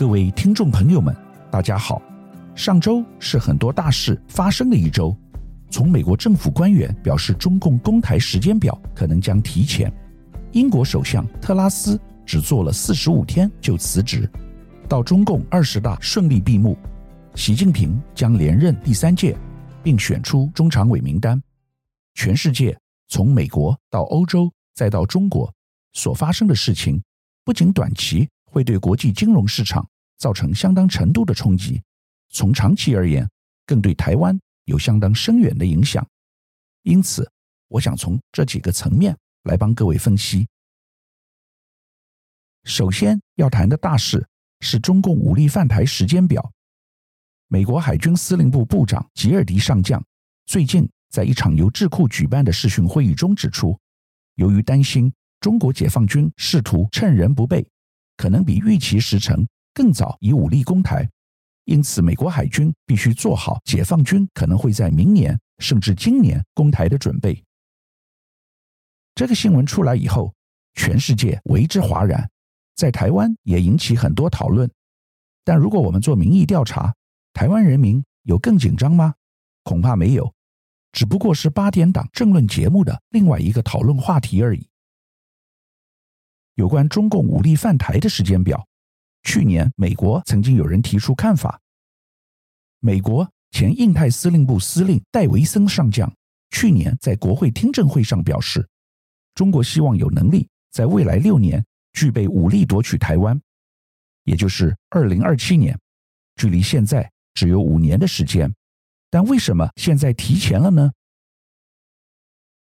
[0.00, 1.14] 各位听众朋友们，
[1.50, 2.00] 大家好。
[2.54, 5.14] 上周是很多大事发生的一周，
[5.70, 9.92] 从美国政府官员表示中共攻台时间表可能将提前，
[10.52, 14.26] 英国首相特拉斯只做了四十五天就辞职，
[14.88, 16.78] 到中共二十大顺利闭幕，
[17.34, 19.36] 习近平将连任第三届，
[19.82, 21.38] 并选出中常委名单。
[22.14, 22.74] 全世界
[23.08, 25.52] 从美国到欧洲再到中国
[25.92, 26.98] 所发生的事情，
[27.44, 31.80] 不仅短期会对国际金融市场造成相当程度的冲击，
[32.30, 33.28] 从长期而言，
[33.64, 36.06] 更对台湾有相当深远的影响。
[36.82, 37.30] 因此，
[37.68, 40.46] 我想从这几个层面来帮各位分析。
[42.64, 44.26] 首先要谈的大事
[44.60, 46.52] 是中共武力犯台时间表。
[47.48, 50.02] 美国海军司令部部长吉尔迪上将
[50.46, 53.78] 最近在一场由智库举办的视讯会议中指出，
[54.34, 57.66] 由于担心中国解放军试图趁人不备，
[58.20, 61.08] 可能比预期时程更早以武力攻台，
[61.64, 67.42] 因此美国海军必须做好解放军可能会在明年甚至今年攻台的准备。
[69.14, 70.34] 这个新闻出来以后，
[70.74, 72.28] 全世界为之哗然，
[72.76, 74.70] 在台湾也引起很多讨论。
[75.42, 76.94] 但如果我们做民意调查，
[77.32, 79.14] 台湾人民有更紧张吗？
[79.62, 80.30] 恐怕没有。
[80.92, 84.68] 只不过是八点档政论节目的另外一个讨论话题而已。
[86.60, 88.68] 有关中共武力犯台的时间表，
[89.22, 91.58] 去年美国曾经有人提出看法。
[92.80, 96.12] 美国前印太司令部司令戴维森上将
[96.50, 98.68] 去年在国会听证会上表示，
[99.34, 103.40] 中国希望有能力在未来六年具备武力夺取台湾，
[104.24, 105.78] 也就是二零二七年，
[106.36, 108.54] 距离现在只有五年的时间。
[109.08, 110.92] 但为什么现在提前了呢？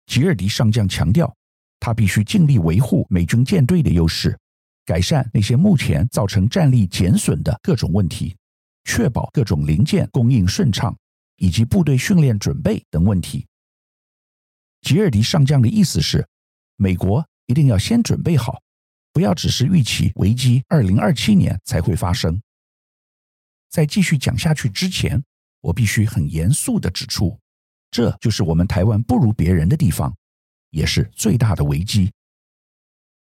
[0.06, 1.36] 吉尔迪上将强调，
[1.82, 4.38] 他必须尽力维护美军舰队的优势，
[4.86, 8.38] 改善那些目前造成战力减损的各种问题，
[8.84, 10.96] 确保各种零件供应顺畅，
[11.38, 13.48] 以及部队训练准备等问题。
[14.82, 16.28] 吉尔迪上将的意思是，
[16.76, 18.62] 美国一定要先准备好，
[19.12, 22.40] 不要只是预期危机二零二七年才会发生。
[23.72, 25.24] 在继续讲下去之前，
[25.62, 27.40] 我必须很严肃地指出，
[27.90, 30.16] 这就是我们台湾不如别人的地方，
[30.72, 32.12] 也是最大的危机。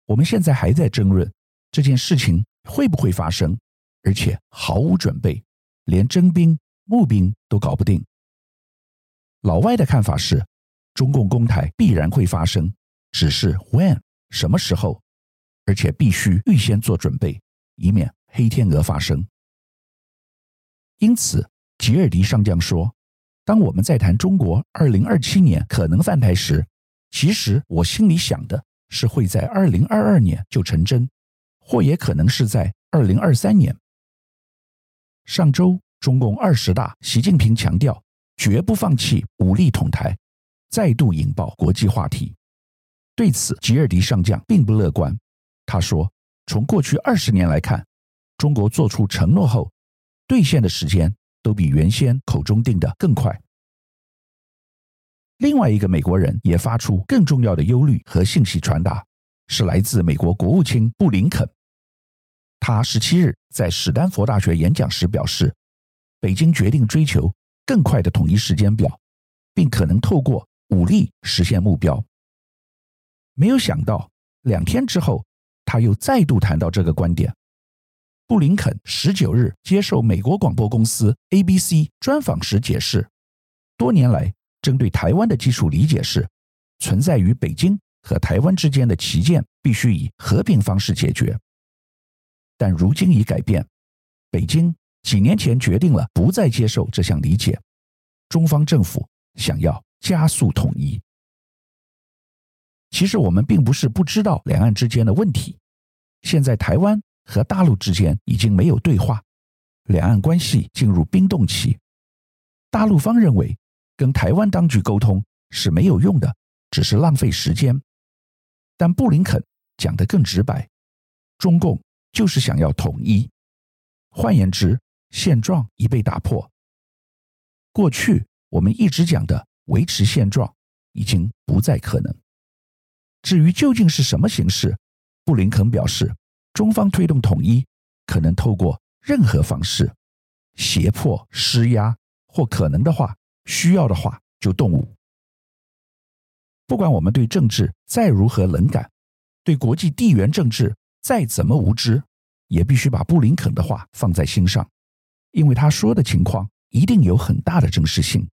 [0.04, 1.28] 我们现在还在争论
[1.72, 3.58] 这件事情会不会发生，
[4.02, 5.42] 而且毫无准备，
[5.84, 8.04] 连征兵募兵都搞不定。
[9.40, 10.46] 老外的看法是，
[10.94, 12.72] 中共攻台必然会发生，
[13.10, 13.98] 只是 when
[14.30, 15.02] 什么时候，
[15.64, 17.40] 而且必须预先做准备，
[17.76, 19.26] 以免黑天鹅发生。
[20.98, 21.48] 因此。
[21.78, 22.92] 吉尔迪上将说
[23.46, 26.66] ：“当我们在谈中国二零二七年可能犯台时，
[27.10, 31.08] 其实我心里想的是会在二零二二年就成真，
[31.58, 33.76] 或也可能是在二零二三年。”
[35.26, 38.02] 上周中共二十大，习近平强调
[38.36, 40.16] 绝不放弃武力统台，
[40.70, 42.34] 再度引爆国际话题。
[43.14, 45.16] 对此，吉尔迪上将并不乐观。
[45.66, 46.10] 他说
[46.46, 47.86] ：“从过去二十年来看，
[48.36, 49.70] 中国做出承诺后
[50.26, 53.40] 兑现的时间。”都比原先口中定的更快。
[55.38, 59.04] 另外一个美国人也发出更重要的忧虑和信息传达，
[59.46, 61.48] 是来自美国国务卿布林肯。
[62.58, 65.54] 他十七日在史丹佛大学演讲时表示，
[66.20, 67.32] 北京决定追求
[67.64, 68.98] 更快的统一时间表，
[69.54, 72.04] 并可能透过武力实现目标。
[73.34, 74.10] 没有想到，
[74.42, 75.24] 两天之后，
[75.64, 77.32] 他又再度谈到这个观点。
[78.26, 83.08] 布林肯十九日接受美国广播公司 ABC 专访时解释，
[83.76, 84.34] 多年来
[84.68, 86.28] 针对台湾的基础理解是，
[86.80, 91.34] 存在于北京和台湾之间的歧见必须以和平方式解决。
[92.58, 93.66] 但如今已改变，
[94.30, 97.58] 北京几年前决定了不再接受这项理解，
[98.28, 101.00] 中方政府想要加速统一。
[102.90, 105.56] 其实我们并不是不知道两岸之间的问题，
[106.20, 107.00] 现在台湾。
[107.30, 109.22] 和大陆之间已经没有对话，
[109.84, 111.78] 两岸关系进入冰冻期。
[112.70, 113.54] 大陆方认为
[113.98, 116.34] 跟台湾当局沟通是没有用的，
[116.70, 117.78] 只是浪费时间。
[118.76, 119.44] 但布林肯
[119.76, 120.66] 讲得更直白，
[121.36, 121.78] 中共
[122.12, 123.28] 就是想要统一。
[124.08, 124.80] 换言之，
[125.10, 126.50] 现状已被打破。
[127.72, 130.54] 过去我们一直讲的维持现状
[130.92, 132.16] 已经不再可能。
[133.20, 134.78] 至于究竟是什么形式，
[135.24, 136.14] 布林肯表示。
[136.54, 137.64] 中方推动统一，
[138.04, 139.94] 可能透过任何方式，
[140.56, 141.96] 胁迫、施压，
[142.26, 143.14] 或可能的话，
[143.48, 144.86] 需要的话就动武。
[146.66, 148.88] 不管我们对政治再如何冷感，
[149.42, 152.02] 对国际地缘政治再怎么无知，
[152.48, 154.68] 也必须把布林肯的话放在心上，
[155.30, 158.28] 因为他说的情况一定有很大的真实性。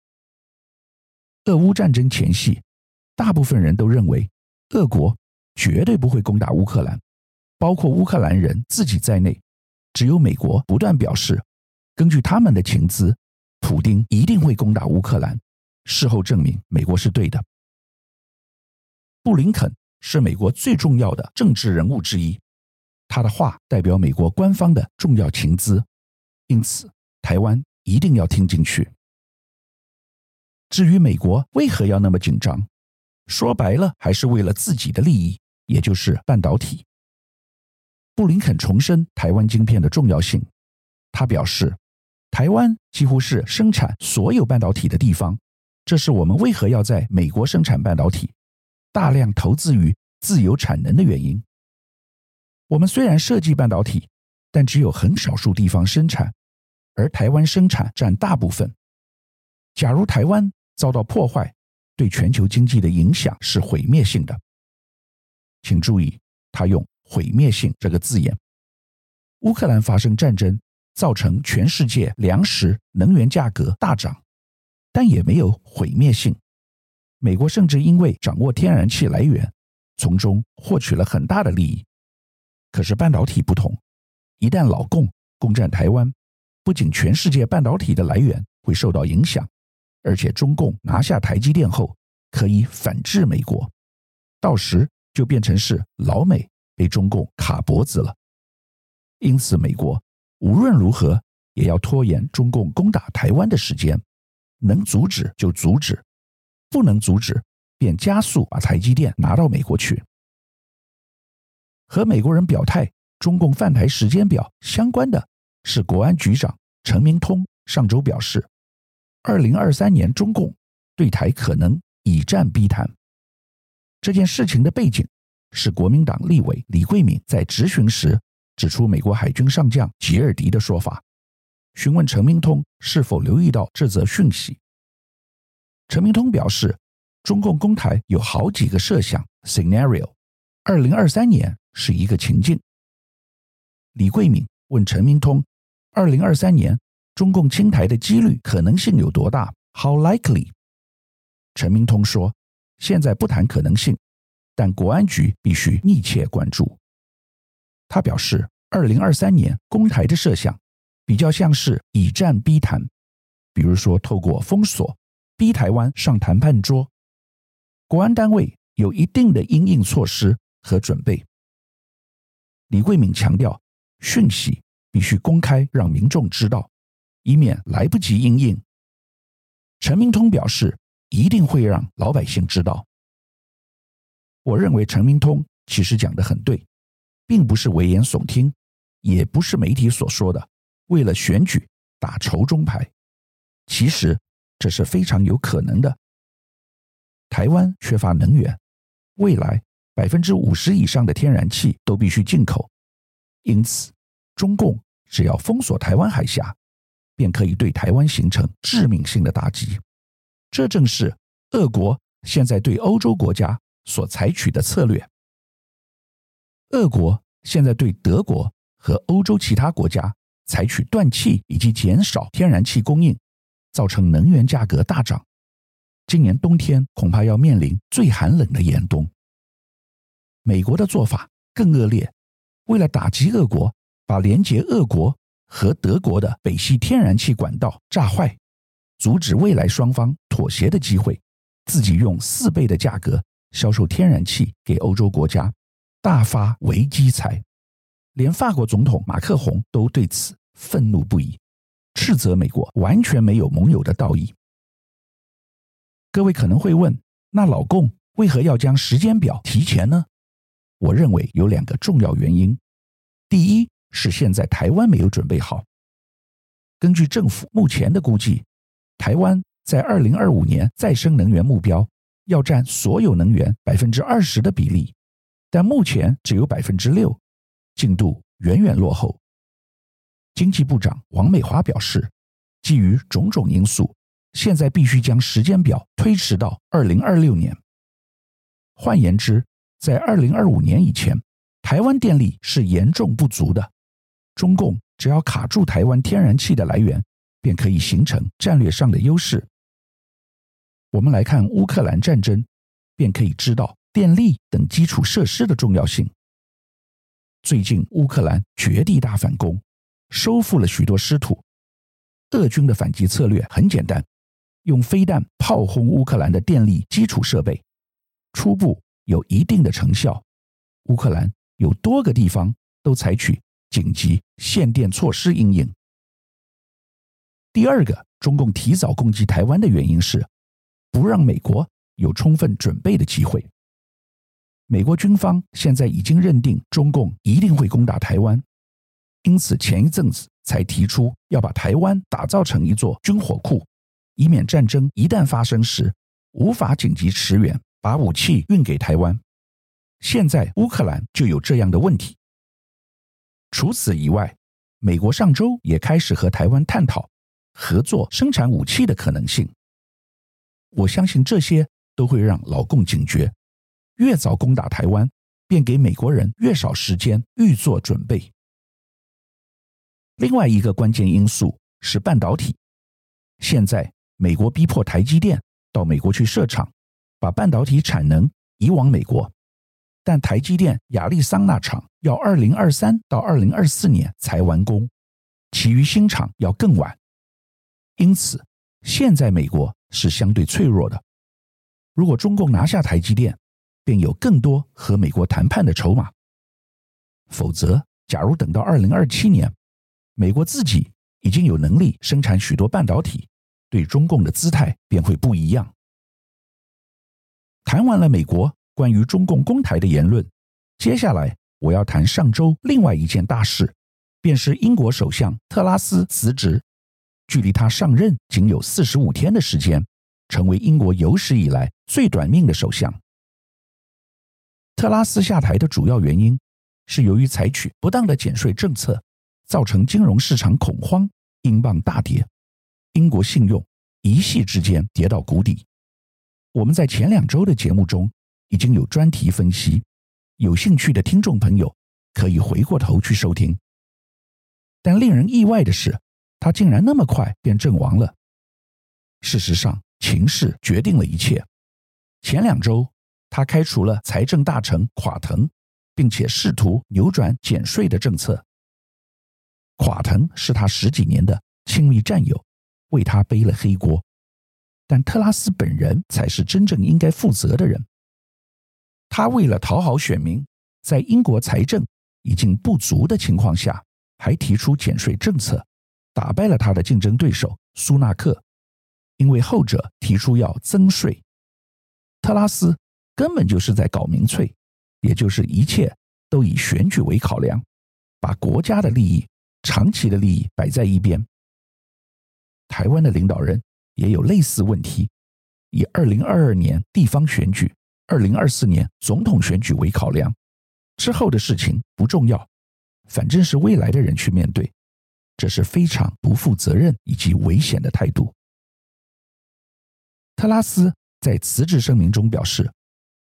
[1.44, 2.62] 俄乌战争前夕，
[3.14, 4.30] 大部分人都认为
[4.70, 5.14] 俄国
[5.54, 6.98] 绝对不会攻打乌克兰，
[7.58, 9.38] 包括乌克兰人自己在内。
[9.92, 11.38] 只有美国不断表示，
[11.94, 13.14] 根据他们的情资，
[13.62, 15.40] 普丁一定会攻打乌克兰。
[15.84, 17.42] 事后证明，美国是对的。
[19.22, 22.38] 布林肯是美国最重要的政治人物之一，
[23.06, 25.82] 他的话代表美国官方的重要情资，
[26.48, 26.90] 因此
[27.22, 28.90] 台湾一定要听进去。
[30.68, 32.66] 至于美国为何要那么紧张，
[33.28, 36.84] 说白了还是为了自己的利益，也就是半导体。
[38.14, 40.44] 布林肯重申台湾晶片的重要性，
[41.12, 41.76] 他表示，
[42.32, 45.38] 台湾几乎是生产所有半导体的地方，
[45.84, 48.28] 这是我们为何要在美国生产半导体，
[48.90, 51.40] 大量投资于自有产能的原因。
[52.66, 54.08] 我们虽然设计半导体，
[54.50, 56.34] 但只有很少数地方生产，
[56.94, 58.74] 而台湾生产占大部分。
[59.74, 61.54] 假如台湾遭到破坏，
[61.94, 64.36] 对全球经济的影响是毁灭性的。
[65.62, 66.18] 请注意，
[66.50, 66.84] 他用。
[67.04, 68.34] 毁灭性这个字眼，
[69.40, 70.58] 乌克兰发生战争，
[70.94, 74.22] 造成全世界粮食、能源价格大涨，
[74.92, 76.34] 但也没有毁灭性。
[77.18, 79.52] 美国甚至因为掌握天然气来源，
[79.96, 81.84] 从中获取了很大的利益。
[82.70, 83.76] 可是半导体不同，
[84.38, 85.08] 一旦老共
[85.38, 86.12] 攻占台湾，
[86.64, 89.48] 不仅全世界半导体的来源会受到影响，
[90.02, 91.96] 而且中共拿下台积电后，
[92.30, 93.70] 可以反制美国，
[94.40, 96.48] 到时就变成是老美。
[96.74, 98.16] 被中共卡脖子了，
[99.18, 100.02] 因此美国
[100.42, 101.22] 无论如何
[101.54, 103.96] 也要拖延中共攻打台湾的时间，
[104.58, 106.02] 能阻止就阻止，
[106.68, 107.40] 不能阻止
[107.78, 110.02] 便加速把台积电拿到美国去。
[111.86, 112.90] 和美国人表态
[113.20, 115.28] 中共犯台时间表相关的
[115.62, 118.44] 是，国安局长陈明通上周表示，
[119.22, 120.52] 二零二三年中共
[120.96, 122.92] 对台可能以战逼谈。
[124.00, 125.06] 这件事情的背景。
[125.54, 128.18] 是国民党立委李贵敏在质询时
[128.62, 131.02] 指出，美国海军上将吉尔迪的说法，
[131.74, 134.56] 询问陈明通是否留意到这则讯息。
[135.88, 136.78] 陈明通表示，
[137.24, 140.08] 中共攻台有好几个设想 （scenario），
[140.62, 142.56] 二零二三年是一个情境。
[143.94, 145.44] 李桂敏问陈明通，
[145.90, 146.78] 二零二三年
[147.16, 150.48] 中共侵台的几率可能性有多大？How likely？
[151.56, 152.32] 陈明通说，
[152.78, 153.98] 现在不谈可能性。
[154.54, 156.78] 但国安局必须密切关注。
[157.88, 160.58] 他表示，二零二三年公台的设想
[161.04, 162.80] 比较像是以战逼谈，
[163.52, 164.96] 比如说透过封锁
[165.36, 166.90] 逼台湾上谈判桌。
[167.86, 171.22] 国安单位有一定的因应措施和准备。
[172.68, 173.60] 李贵敏强调，
[174.00, 176.70] 讯息必须公开，让民众知道，
[177.24, 178.58] 以免来不及因应。
[179.80, 180.78] 陈明通表示，
[181.10, 182.86] 一定会让老百姓知道。
[184.44, 186.64] 我认为陈明通其实讲得很对，
[187.26, 188.50] 并不是危言耸听，
[189.02, 190.48] 也不是媒体所说的
[190.86, 191.68] 为了选举
[192.00, 192.90] 打仇中牌。
[193.66, 194.18] 其实
[194.58, 195.96] 这是非常有可能的。
[197.28, 198.58] 台湾缺乏能源，
[199.16, 199.62] 未来
[199.94, 202.68] 百分之五十以上的天然气都必须进口，
[203.42, 203.92] 因此
[204.34, 206.56] 中共只要封锁台湾海峡，
[207.14, 209.78] 便可以对台湾形成致命性的打击。
[210.50, 211.14] 这正是
[211.50, 213.58] 俄国现在对欧洲国家。
[213.84, 215.04] 所采取的策略，
[216.68, 218.48] 俄国现在对德国
[218.82, 220.12] 和欧洲其他国家
[220.46, 223.16] 采取断气以及减少天然气供应，
[223.72, 225.24] 造成能源价格大涨。
[226.08, 229.08] 今年冬天恐怕要面临最寒冷的严冬。
[230.42, 232.12] 美国的做法更恶劣，
[232.64, 233.72] 为了打击俄国，
[234.04, 238.36] 把连接俄国和德国的北溪天然气管道炸坏，
[238.98, 241.18] 阻止未来双方妥协的机会，
[241.66, 243.22] 自己用四倍的价格。
[243.52, 245.52] 销售天然气给欧洲国家，
[246.00, 247.40] 大发危机财，
[248.14, 251.38] 连法国总统马克宏都对此愤怒不已，
[251.94, 254.32] 斥责美国完全没有盟友的道义。
[256.10, 256.96] 各位可能会问，
[257.30, 260.04] 那老共为何要将时间表提前呢？
[260.78, 262.58] 我认为有两个重要原因。
[263.28, 265.64] 第一是现在台湾没有准备好。
[266.78, 268.42] 根据政府目前的估计，
[268.98, 271.86] 台湾在二零二五年再生能源目标。
[272.26, 274.94] 要占所有能源百分之二十的比例，
[275.50, 277.18] 但目前只有百分之六，
[277.74, 279.18] 进度远远落后。
[280.34, 282.10] 经济部长王美花表示，
[282.62, 283.94] 基于种种因素，
[284.32, 287.56] 现在必须将时间表推迟到二零二六年。
[288.74, 289.44] 换言之，
[289.78, 291.20] 在二零二五年以前，
[291.60, 293.70] 台湾电力是严重不足的，
[294.34, 297.02] 中共只要卡住台湾天然气的来源，
[297.40, 299.46] 便可以形成战略上的优势。
[300.90, 302.44] 我们来看乌克兰战争，
[302.96, 306.10] 便可以知道电力等基础设施的重要性。
[307.42, 309.60] 最近乌克兰绝地大反攻，
[310.10, 311.42] 收复了许多失土。
[312.30, 314.02] 俄军的反击策略很简单，
[314.62, 317.60] 用飞弹炮轰乌克兰的电力基础设备，
[318.32, 320.22] 初步有一定的成效。
[320.84, 325.68] 乌克兰有多个地方都采取紧急限电措施因应。
[327.52, 330.24] 第二个，中共提早攻击台湾的原因是，
[330.90, 333.44] 不让美国有充分准备的机会。
[334.72, 338.42] 美国军方现在已经认定中共一定会攻打台湾，
[339.24, 343.62] 因此前一阵子才提出要把台湾打造成一座军火库，
[344.14, 345.92] 以免战争一旦发生时
[346.30, 349.20] 无法紧急驰援，把武器运给台湾。
[350.00, 352.16] 现在乌克兰就有这样的问题。
[353.50, 354.34] 除此以外，
[354.78, 357.06] 美国上周也开始和台湾探讨
[357.52, 359.46] 合作生产武器的可能性。
[360.70, 363.30] 我相信这些都会让老共警觉。
[363.96, 365.08] 越早攻打台湾，
[365.46, 368.32] 便给美国人越少时间预做准备。
[370.16, 372.56] 另外一个关键因素是半导体。
[373.38, 375.40] 现在美国逼迫台积电
[375.72, 376.70] 到美国去设厂，
[377.18, 379.30] 把半导体产能移往美国，
[380.04, 384.88] 但台积电亚利桑那厂要二零二三到二零二四年才完工，
[385.50, 386.96] 其余新厂要更晚。
[387.96, 388.42] 因此，
[388.82, 391.02] 现在美国是相对脆弱的。
[391.94, 393.36] 如果中共拿下台积电，
[393.84, 396.10] 便有更多和美国谈判的筹码。
[397.28, 399.52] 否则，假如等到二零二七年，
[400.14, 403.28] 美国自己已经有能力生产许多半导体，
[403.70, 405.74] 对中共的姿态便会不一样。
[407.64, 410.28] 谈完了美国关于中共攻台的言论，
[410.78, 413.72] 接下来我要谈上周另外一件大事，
[414.20, 416.62] 便是英国首相特拉斯辞职，
[417.28, 419.82] 距离他上任仅有四十五天的时间，
[420.28, 422.92] 成为英国有史以来最短命的首相。
[424.74, 426.38] 特拉斯下台的主要原因
[426.86, 429.00] 是由于采取不当的减税政策，
[429.46, 431.08] 造成金融市场恐慌，
[431.42, 432.26] 英镑大跌，
[432.94, 433.64] 英国信用
[434.00, 435.64] 一夕之间跌到谷底。
[436.52, 438.10] 我们在前两周的节目中
[438.48, 439.82] 已经有专题分析，
[440.36, 441.72] 有兴趣的听众朋友
[442.14, 443.56] 可以回过头去收听。
[444.82, 445.96] 但令人意外的是，
[446.40, 448.12] 他竟然那么快便阵亡了。
[449.20, 451.44] 事实上，情势决定了一切。
[452.22, 452.91] 前两周。
[453.34, 455.48] 他开除了财政大臣垮腾，
[455.94, 458.44] 并且试图扭转减税的政策。
[459.76, 462.44] 垮腾是他十几年的亲密战友，
[462.90, 464.04] 为他背了黑锅。
[464.86, 467.82] 但特拉斯本人才是真正应该负责的人。
[469.08, 470.44] 他为了讨好选民，
[470.82, 471.82] 在英国财政
[472.20, 473.82] 已经不足的情况下，
[474.18, 475.64] 还提出减税政策，
[476.12, 478.42] 打败了他的竞争对手苏纳克，
[479.16, 481.18] 因为后者提出要增税。
[482.20, 482.76] 特拉斯。
[483.14, 484.52] 根本就是在搞民粹，
[485.00, 485.94] 也就是一切
[486.30, 487.62] 都以选举为考量，
[488.20, 489.26] 把国家的利益、
[489.62, 491.24] 长期的利益摆在一边。
[492.68, 493.62] 台湾的领导人
[493.96, 495.08] 也有类似问题，
[495.70, 497.70] 以二零二二年地方选举、
[498.06, 500.34] 二零二四年总统选举为考量，
[500.96, 502.48] 之后的事情不重要，
[503.10, 504.72] 反正是未来的人去面对，
[505.36, 508.32] 这是非常不负责任以及危险的态度。
[510.34, 510.90] 特拉斯
[511.20, 512.72] 在辞职声明中表示。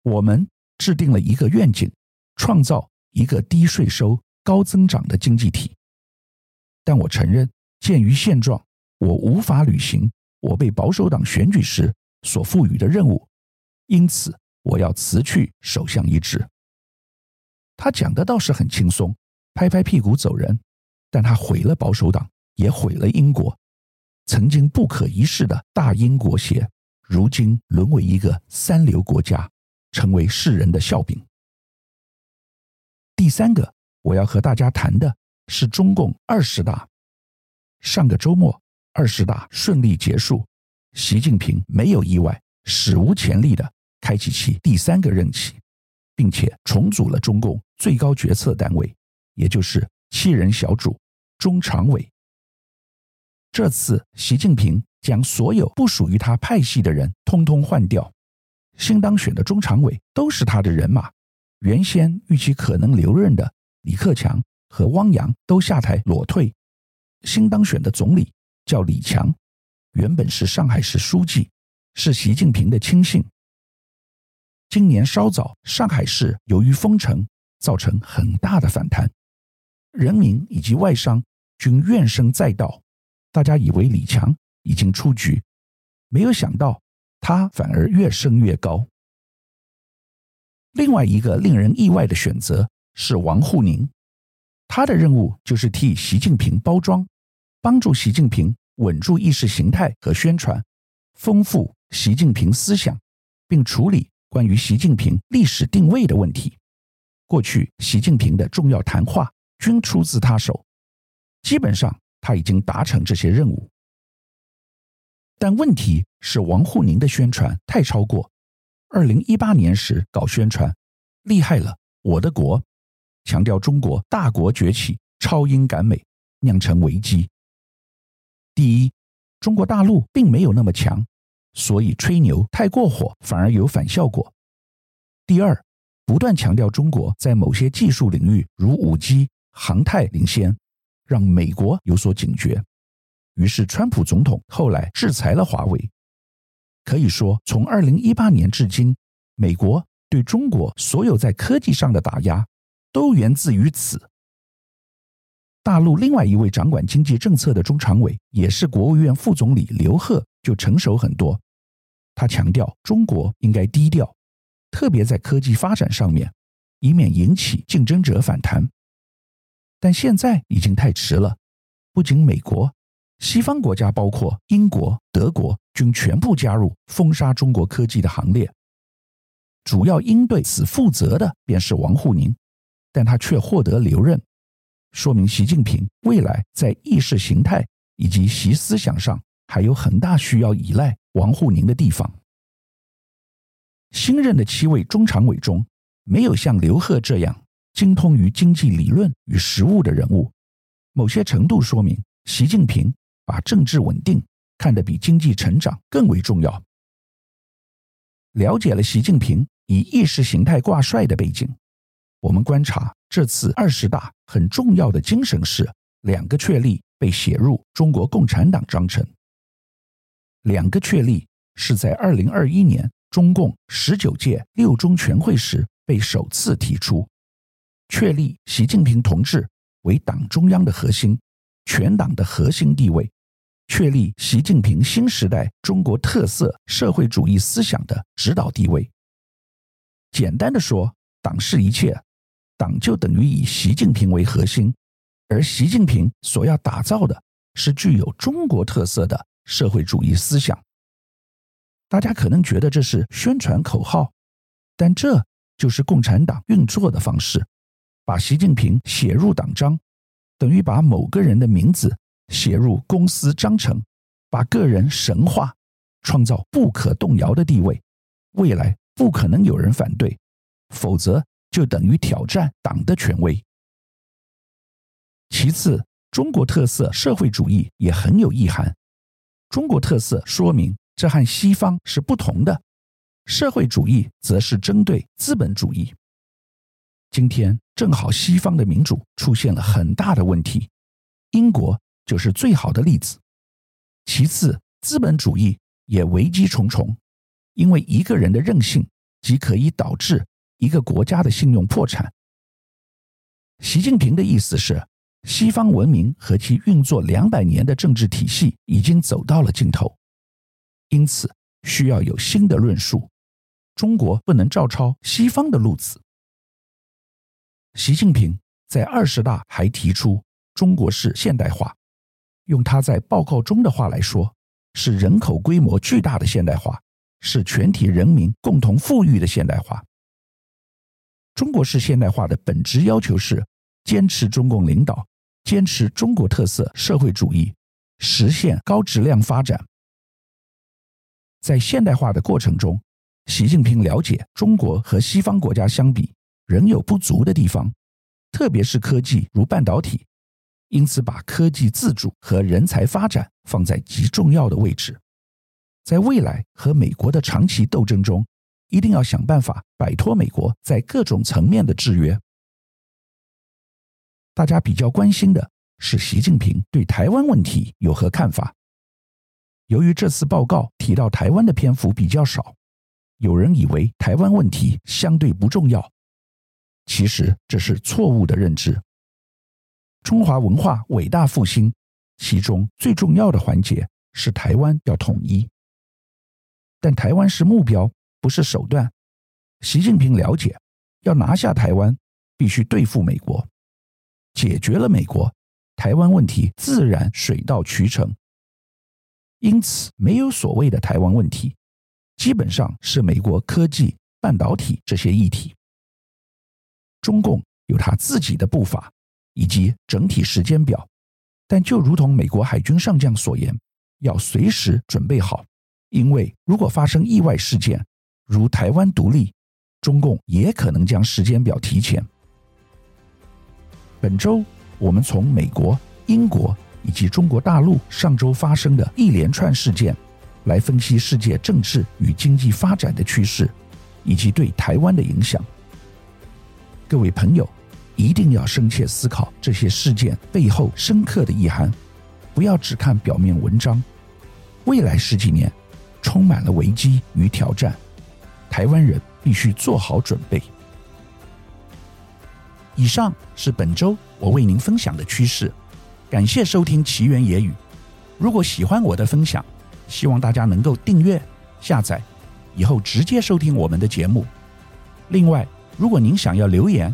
[0.05, 0.47] 我们
[0.77, 1.91] 制定了一个愿景，
[2.35, 5.75] 创造一个低税收、高增长的经济体。
[6.83, 8.63] 但我承认，鉴于现状，
[8.99, 13.27] 我无法履行我被保守党选举时所赋予的任务，
[13.87, 16.47] 因此我要辞去首相一职。
[17.75, 19.15] 他讲的倒是很轻松，
[19.55, 20.59] 拍拍屁股走人，
[21.09, 23.57] 但他毁了保守党，也毁了英国。
[24.27, 26.69] 曾经不可一世的大英国协，
[27.01, 29.49] 如今沦为一个三流国家。
[29.95, 31.25] 成为世人的笑柄。
[33.15, 35.15] 第三个，我要和大家谈的
[35.47, 36.85] 是中共二十大。
[37.79, 38.61] 上个周末，
[38.91, 40.45] 二十大顺利结束，
[40.91, 43.71] 习近平没有意外，史无前例的
[44.01, 45.53] 开启其第三个任期，
[46.13, 48.93] 并且重组了中共最高决策单位，
[49.35, 50.99] 也就是七人小组
[51.37, 52.05] 中常委。
[53.53, 58.11] 这次，习近平将所有不属于他派系的人通通换掉。
[58.77, 61.11] 新当选的中常委都是他的人马，
[61.59, 66.53] 原先预期可能留任的李克强和汪洋都下台裸退。
[67.23, 68.31] 新当选的总理
[68.65, 69.33] 叫李强，
[69.93, 71.49] 原本是上海市书记，
[71.95, 73.23] 是习近平的亲信。
[74.69, 77.25] 今年稍早，上海市由于封城
[77.59, 79.09] 造成很大的反弹，
[79.91, 81.23] 人民以及外商
[81.57, 82.81] 均怨声载道，
[83.31, 85.41] 大家以为李强已经出局，
[86.09, 86.81] 没有想到
[87.27, 88.87] 他反而越升越高。
[90.73, 93.89] 另外一个令人意外的选择是王沪宁，
[94.67, 97.03] 他的任务就是替习近平包装，
[97.63, 100.63] 帮助习近平稳住意识形态和宣传，
[101.15, 102.95] 丰富习近平思想，
[103.47, 106.55] 并处理关于习近平历史定位的问题。
[107.25, 109.27] 过去习近平的重要谈话
[109.57, 110.63] 均出自他手，
[111.41, 113.67] 基本上他已经达成这些任务。
[115.37, 118.29] 但问题是，王沪宁的宣传太超过。
[118.89, 120.73] 二零一八年时搞宣传，
[121.23, 122.61] 厉害了，我的国，
[123.25, 126.01] 强调中国大国崛起，超英赶美，
[126.39, 127.27] 酿成危机。
[128.53, 128.91] 第一，
[129.41, 131.05] 中国大陆并没有那么强，
[131.53, 134.31] 所以吹牛太过火，反而有反效果。
[135.27, 135.61] 第二，
[136.05, 140.55] 不断强调中国在某些技术领域，如五 G、航太领先，
[141.05, 142.63] 让美国有所警觉。
[143.35, 145.89] 于是，川普总统后来制裁了华为。
[146.83, 148.95] 可以说，从二零一八年至今，
[149.35, 152.45] 美国对中国所有在科技上的打压，
[152.91, 154.09] 都源自于此。
[155.63, 161.39] 大陆另外一位掌管经济政策的中常委，也是国务院副总理刘鹤，就成熟很多。
[162.13, 164.15] 他强调，中国应该低调，
[164.69, 166.31] 特别在科技发展上面，
[166.79, 168.69] 以免引起竞争者反弹。
[169.79, 171.35] 但现在已经太迟了，
[171.91, 172.71] 不仅美国。
[173.19, 178.51] 西方国家包括英国、德国，均全部加入封杀中国科技的行列。
[179.63, 182.35] 主要应对此负责的便是王沪宁，
[182.91, 184.21] 但他却获得留任，
[184.91, 192.09] 说明习近平未来在意识形态以及习思想上还有很大需要依赖王沪宁的地方。
[193.91, 195.65] 新任的七位中常委中，
[196.03, 197.43] 没有像刘鹤这样
[197.73, 200.29] 精通于经济理论与实务的人物，
[200.93, 202.93] 某些程度说明习近平。
[203.25, 204.23] 把政治稳定
[204.57, 206.63] 看得比经济成长更为重要。
[208.33, 211.49] 了解了习近平以意识形态挂帅的背景，
[212.19, 215.69] 我们观察这次二十大很重要的精神是
[216.01, 219.05] 两个确立被写入中国共产党章程。
[220.43, 227.07] 两个确立是在二零二一年中共十九届六中全会时被首次提出，
[227.89, 229.47] 确立习近平同志
[229.83, 231.17] 为党中央的核心，
[231.65, 233.09] 全党的核心地位。
[233.67, 238.89] 确立习近平新时代中国特色社会主义思想的指导地位。
[240.11, 241.99] 简单的说，党是一切，
[242.57, 244.73] 党就等于以习近平为核心，
[245.27, 247.21] 而习近平所要打造的
[247.55, 250.57] 是具有中国特色的社会主义思想。
[251.89, 254.11] 大家可能觉得这是宣传口号，
[254.77, 255.21] 但这
[255.57, 257.45] 就是共产党运作的方式，
[258.05, 259.77] 把习近平写入党章，
[260.37, 261.95] 等于把某个人的名字。
[262.29, 263.81] 写入公司章程，
[264.29, 265.53] 把个人神化，
[266.01, 267.81] 创造不可动摇的地位，
[268.33, 270.17] 未来不可能有人反对，
[270.69, 273.41] 否则就等于挑战党的权威。
[275.29, 278.75] 其次，中国特色社会主义也很有意涵。
[279.49, 282.61] 中国特色说明这和西方是不同的，
[283.25, 285.93] 社会主义则是针对资本主义。
[287.11, 290.69] 今天正好西方的民主出现了很大的问题，
[291.31, 291.79] 英国。
[292.05, 293.19] 就是最好的例子。
[294.05, 296.95] 其次，资本主义也危机重重，
[297.53, 298.87] 因为一个人的任性
[299.21, 300.25] 即可以导致
[300.57, 302.11] 一个国家的信用破产。
[303.59, 304.85] 习近平的意思是，
[305.23, 309.97] 西方文明和其运作两百年的政治体系已经走到了尽头，
[310.89, 313.09] 因此需要有新的论述。
[313.73, 315.99] 中国不能照抄西方的路子。
[317.73, 321.75] 习近平在二十大还提出中国式现代化。
[322.45, 324.33] 用他在报告中的话来说，
[324.73, 326.79] 是人口规模巨大的现代化，
[327.21, 329.83] 是全体人民共同富裕的现代化。
[331.33, 333.45] 中国式现代化的本质要求是
[333.83, 335.05] 坚持中共领导，
[335.43, 337.53] 坚持中国特色社会主义，
[337.99, 339.63] 实现高质量发展。
[341.41, 342.81] 在现代化的过程中，
[343.25, 346.13] 习近平了解中国和西方国家相比
[346.45, 347.71] 仍有不足的地方，
[348.31, 350.05] 特别是科技如半导体。
[350.69, 354.99] 因此，把科技自主和人才发展放在极重要的位置。
[355.83, 358.25] 在未来和美国的长期斗争中，
[358.69, 362.19] 一定要想办法摆脱美国在各种层面的制约。
[364.33, 368.53] 大家比较关心的是，习近平对台湾问题有何看法？
[369.67, 372.55] 由于这次报告提到台湾的篇幅比较少，
[373.17, 375.91] 有人以为台湾问题相对不重要。
[376.87, 378.81] 其实这是错误的认知。
[380.05, 381.73] 中华文化伟大复兴，
[382.17, 385.49] 其中最重要的环节是台湾要统一。
[386.79, 387.91] 但台湾是目标，
[388.21, 388.87] 不是手段。
[389.61, 390.55] 习近平了解，
[391.01, 391.97] 要拿下台湾，
[392.37, 393.47] 必须对付美国。
[394.35, 395.33] 解决了美国，
[395.75, 398.15] 台湾问题自然水到渠成。
[399.39, 401.55] 因此，没有所谓的台湾问题，
[402.17, 405.55] 基本上是美国科技、半导体这些议题。
[407.01, 408.91] 中共有他自己的步伐
[409.35, 410.85] 以及整体时间表，
[411.47, 413.55] 但就如同美国海军上将所言，
[413.99, 415.45] 要随时准备好，
[415.89, 417.79] 因为如果发生意外事件，
[418.25, 419.31] 如台湾独立，
[419.81, 422.03] 中共也可能将时间表提前。
[424.01, 424.43] 本周，
[424.79, 429.95] 我们从美国、英国以及中国大陆上周发生的一连串事件，
[430.45, 433.49] 来分析世界政治与经济发展的趋势，
[434.03, 435.43] 以及对台湾的影响。
[436.87, 437.49] 各位朋友，
[437.95, 441.71] 一定要深切思考这些事件背后深刻的意涵，
[442.33, 443.81] 不要只看表面文章。
[444.65, 445.51] 未来十几年
[446.01, 447.75] 充满了危机与挑战，
[448.49, 450.41] 台湾人必须做好准备。
[452.75, 455.51] 以上是本周我为您分享的趋势，
[456.09, 457.53] 感谢收听奇缘野语。
[458.17, 459.43] 如果喜欢我的分享，
[459.87, 461.21] 希望大家能够订阅、
[461.61, 462.01] 下载，
[462.55, 464.25] 以后直接收听我们的节目。
[465.09, 466.93] 另外，如果您想要留言